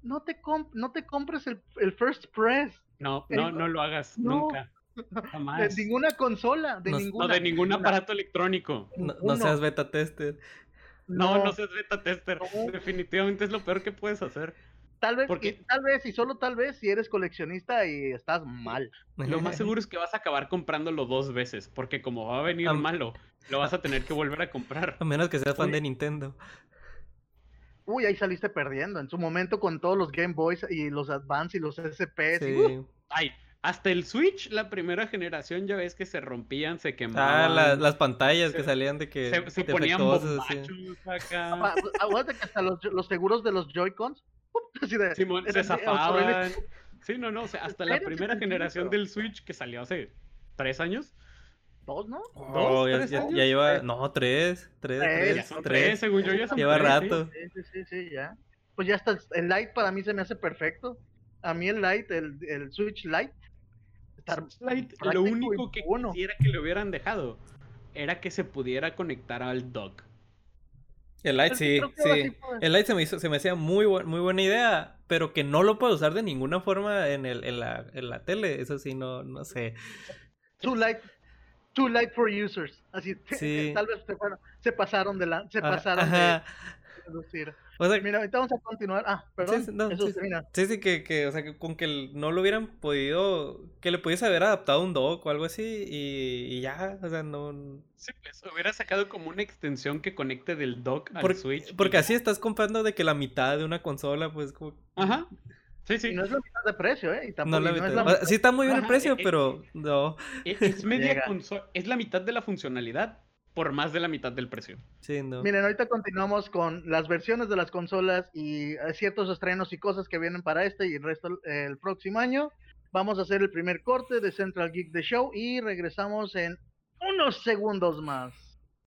no 0.03 0.23
te, 0.23 0.41
no 0.75 0.93
te 0.93 1.05
compres 1.05 1.47
el, 1.47 1.61
el, 1.77 1.93
First 1.93 2.27
Press. 2.35 2.81
No, 2.99 3.27
no, 3.29 3.51
no 3.51 3.69
lo 3.69 3.81
hagas, 3.81 4.19
nunca. 4.19 4.71
Jamás. 5.31 5.75
De 5.75 5.83
ninguna 5.83 6.11
consola, 6.13 6.81
de 6.81 6.93
ninguna. 6.93 7.27
No, 7.27 7.33
de 7.33 7.41
ningún 7.41 7.73
aparato 7.73 8.13
electrónico. 8.13 8.91
No, 8.97 9.37
seas 9.37 9.61
beta 9.61 9.91
tester. 9.91 10.39
No, 11.07 11.43
no, 11.45 11.53
seas 11.53 11.71
beta 11.73 12.03
tester. 12.03 12.41
Definitivamente 12.73 13.45
es 13.45 13.51
lo 13.51 13.65
peor 13.65 13.83
que 13.83 13.93
puedes 13.93 14.23
hacer. 14.23 14.55
Tal 15.01 15.17
vez, 15.17 15.31
y, 15.41 15.53
tal 15.53 15.83
vez, 15.83 16.05
y 16.05 16.13
solo 16.13 16.37
tal 16.37 16.57
vez, 16.57 16.77
si 16.77 16.91
eres 16.91 17.09
coleccionista 17.09 17.87
y 17.87 18.13
estás 18.13 18.45
mal. 18.45 18.93
Lo 19.17 19.41
más 19.41 19.57
seguro 19.57 19.81
es 19.81 19.87
que 19.87 19.97
vas 19.97 20.13
a 20.13 20.19
acabar 20.19 20.49
comprándolo 20.49 21.07
dos 21.07 21.33
veces, 21.33 21.71
porque 21.75 22.03
como 22.03 22.27
va 22.27 22.41
a 22.41 22.43
venir 22.43 22.71
malo, 22.75 23.15
lo 23.49 23.59
vas 23.59 23.73
a 23.73 23.81
tener 23.81 24.05
que 24.05 24.13
volver 24.13 24.43
a 24.43 24.51
comprar. 24.51 24.99
A 25.01 25.05
menos 25.07 25.31
que 25.31 25.39
seas 25.39 25.57
fan 25.57 25.73
de 25.73 25.81
Nintendo. 25.81 26.37
Uy, 27.87 28.05
ahí 28.05 28.15
saliste 28.15 28.51
perdiendo. 28.51 29.01
En 29.01 29.09
su 29.09 29.17
momento 29.17 29.59
con 29.59 29.81
todos 29.81 29.97
los 29.97 30.13
Game 30.13 30.35
Boys 30.35 30.67
y 30.69 30.91
los 30.91 31.09
Advance 31.09 31.57
y 31.57 31.61
los 31.61 31.79
SP. 31.81 32.37
Sí. 32.39 32.85
Ay, 33.09 33.33
hasta 33.63 33.91
el 33.91 34.05
Switch, 34.05 34.51
la 34.51 34.69
primera 34.69 35.07
generación, 35.07 35.67
ya 35.67 35.77
ves 35.77 35.95
que 35.95 36.05
se 36.05 36.21
rompían, 36.21 36.79
se 36.79 36.95
quemaban. 36.95 37.59
Ah, 37.59 37.75
las 37.75 37.97
pantallas 37.97 38.53
que 38.53 38.63
salían 38.63 38.99
de 38.99 39.09
que. 39.09 39.31
Se, 39.31 39.51
se 39.51 39.65
ponían 39.65 40.01
acá. 41.07 41.75
Aguanta 42.01 42.35
que 42.35 42.45
hasta 42.45 42.61
los, 42.61 42.85
los 42.85 43.07
seguros 43.07 43.43
de 43.43 43.53
los 43.53 43.67
Joy-Cons 43.73 44.23
Simón, 45.15 45.45
se 45.51 45.65
zafaban. 45.65 46.51
Sí, 47.03 47.17
no, 47.17 47.31
no, 47.31 47.43
o 47.43 47.49
sea, 47.49 47.65
hasta 47.65 47.85
la 47.85 47.99
primera 48.01 48.37
generación 48.37 48.91
del 48.91 49.09
Switch 49.09 49.45
que 49.45 49.55
salió 49.55 49.81
hace 49.81 50.13
tres 50.57 50.81
años. 50.81 51.15
¿Dos, 51.87 52.09
no? 52.09 52.21
Oh, 52.35 52.87
ya, 52.89 53.07
ya, 53.07 53.27
lleva, 53.29 53.83
no, 53.83 54.13
tres, 54.13 54.71
tres, 54.81 55.01
tres, 55.01 55.63
tres, 55.63 55.99
según 55.99 56.23
yo 56.23 56.35
ya 56.35 56.47
son 56.47 56.59
Lleva 56.59 56.79
rato. 56.79 57.29
Sí, 57.53 57.63
sí, 57.73 57.85
sí, 57.85 58.11
ya. 58.11 58.37
Pues 58.77 58.87
ya 58.87 58.97
está, 58.97 59.19
el 59.33 59.49
Lite 59.49 59.73
para 59.75 59.91
mí 59.91 60.03
se 60.03 60.13
me 60.13 60.23
hace 60.23 60.37
perfecto. 60.37 60.99
A 61.43 61.55
mí 61.55 61.69
el 61.69 61.81
Lite, 61.81 62.19
el, 62.19 62.39
el 62.47 62.73
Switch 62.73 63.05
Lite. 63.05 63.33
Lite 64.61 64.95
lo 65.13 65.23
único 65.23 65.71
que 65.71 65.83
quisiera 65.83 66.35
que 66.39 66.49
le 66.49 66.59
hubieran 66.59 66.91
dejado 66.91 67.39
era 67.95 68.21
que 68.21 68.31
se 68.31 68.45
pudiera 68.45 68.95
conectar 68.95 69.43
al 69.43 69.73
dock. 69.73 70.03
El 71.23 71.37
Light, 71.37 71.55
sí, 71.55 71.81
sí. 71.97 72.37
El 72.61 72.73
Light 72.73 72.87
se 72.87 72.95
me, 72.95 73.03
hizo, 73.03 73.19
se 73.19 73.29
me 73.29 73.37
hacía 73.37 73.55
muy, 73.55 73.87
muy 73.87 74.21
buena 74.21 74.43
idea, 74.43 74.97
pero 75.07 75.33
que 75.33 75.45
no 75.45 75.63
lo 75.63 75.79
puedo 75.79 75.95
usar 75.95 76.15
de 76.15 76.23
ninguna 76.23 76.61
forma 76.61 77.09
en, 77.09 77.27
el, 77.27 77.45
en, 77.45 77.61
la, 77.61 77.87
en 77.93 78.09
la 78.09 78.25
tele. 78.25 78.61
Eso 78.61 78.79
sí, 78.79 78.95
no, 78.95 79.23
no 79.23 79.45
sé. 79.45 79.75
Too 80.61 80.77
light, 80.77 80.99
too 81.75 81.89
light 81.89 82.13
for 82.15 82.29
users. 82.31 82.83
Así, 82.93 83.15
tal 83.75 83.87
vez 83.87 84.05
se 84.61 84.73
pasaron 84.73 85.19
de 85.19 85.27
la, 85.27 85.49
se 85.51 85.59
ah, 85.59 85.63
pasaron 85.63 86.11
de 86.11 86.41
reducir. 87.11 87.55
O 87.79 87.89
sea, 87.89 88.01
Mira, 88.01 88.19
ahorita 88.19 88.39
vamos 88.39 88.53
a 88.53 88.59
continuar. 88.59 89.05
Ah, 89.07 89.25
perdón. 89.35 89.65
Sí, 89.65 89.71
no, 89.73 89.91
eso 89.91 90.07
sí, 90.07 90.15
sí, 90.53 90.67
sí, 90.67 90.81
que, 90.81 91.03
que, 91.03 91.27
o 91.27 91.33
sea, 91.33 91.43
que 91.43 91.57
con 91.57 91.77
que 91.77 92.11
no 92.13 92.33
lo 92.33 92.41
hubieran 92.41 92.67
podido, 92.67 93.61
que 93.81 93.91
le 93.91 93.99
pudiese 93.99 94.27
haber 94.27 94.43
adaptado 94.43 94.83
un 94.83 94.93
dock 94.93 95.25
o 95.25 95.31
algo 95.31 95.45
así 95.45 95.85
y, 95.89 96.57
y 96.57 96.61
ya, 96.61 96.99
o 97.03 97.09
sea, 97.09 97.23
no. 97.23 97.53
Sí, 97.97 98.13
pues 98.23 98.43
hubiera 98.53 98.73
sacado 98.73 99.09
como 99.09 99.29
una 99.29 99.43
extensión 99.43 100.01
que 100.01 100.15
conecte 100.15 100.57
del 100.57 100.83
dock 100.83 101.11
al 101.15 101.37
Switch. 101.37 101.75
Porque 101.77 101.99
así 101.99 102.15
estás 102.15 102.39
comprando 102.39 102.83
de 102.83 102.95
que 102.95 103.05
la 103.05 103.15
mitad 103.15 103.59
de 103.59 103.65
una 103.65 103.83
consola, 103.83 104.33
pues 104.33 104.53
como. 104.53 104.75
Ajá. 104.97 105.27
Sí, 105.85 105.99
sí. 105.99 106.09
Y 106.09 106.15
no 106.15 106.25
es 106.25 106.31
la 106.31 106.39
mitad 106.39 106.63
de 106.65 106.73
precio, 106.75 107.13
¿eh? 107.13 107.29
Y 107.29 107.33
tampoco, 107.33 107.61
no, 107.61 107.71
es 107.71 107.95
la... 107.95 108.25
Sí 108.25 108.35
está 108.37 108.53
muy 108.53 108.67
bien 108.67 108.79
el 108.79 108.87
precio, 108.87 109.17
pero 109.17 109.63
no. 109.75 110.17
Es, 110.45 110.85
media 110.85 111.25
consola, 111.27 111.67
es 111.75 111.87
la 111.87 111.97
mitad 111.97 112.21
de 112.21 112.33
la 112.33 112.43
funcionalidad, 112.43 113.19
por 113.55 113.73
más 113.73 113.93
de 113.93 114.01
la 114.01 114.09
mitad 114.09 114.33
del 114.33 114.49
precio. 114.49 114.79
Sí, 115.01 115.23
no. 115.23 115.43
Miren, 115.43 115.63
ahorita 115.63 115.87
continuamos 115.87 116.51
con 116.51 116.83
las 116.89 117.09
versiones 117.09 117.49
de 117.49 117.57
las 117.57 117.71
consolas 117.71 118.27
y 118.33 118.73
eh, 118.73 118.95
ciertos 118.95 119.29
estrenos 119.29 119.73
y 119.73 119.79
cosas 119.79 120.09
que 120.09 120.19
vienen 120.19 120.43
para 120.43 120.65
este 120.65 120.89
y 120.89 120.95
el 120.95 121.03
resto 121.03 121.41
el 121.45 121.79
próximo 121.79 122.19
año. 122.19 122.51
Vamos 122.93 123.19
a 123.19 123.23
hacer 123.23 123.41
el 123.43 123.51
primer 123.51 123.83
corte 123.83 124.21
de 124.21 124.33
Central 124.33 124.73
Geek 124.73 124.93
The 124.93 125.03
Show 125.03 125.31
y 125.35 125.61
regresamos 125.61 126.35
en 126.35 126.59
unos 127.01 127.43
segundos 127.43 128.03
más. 128.03 128.50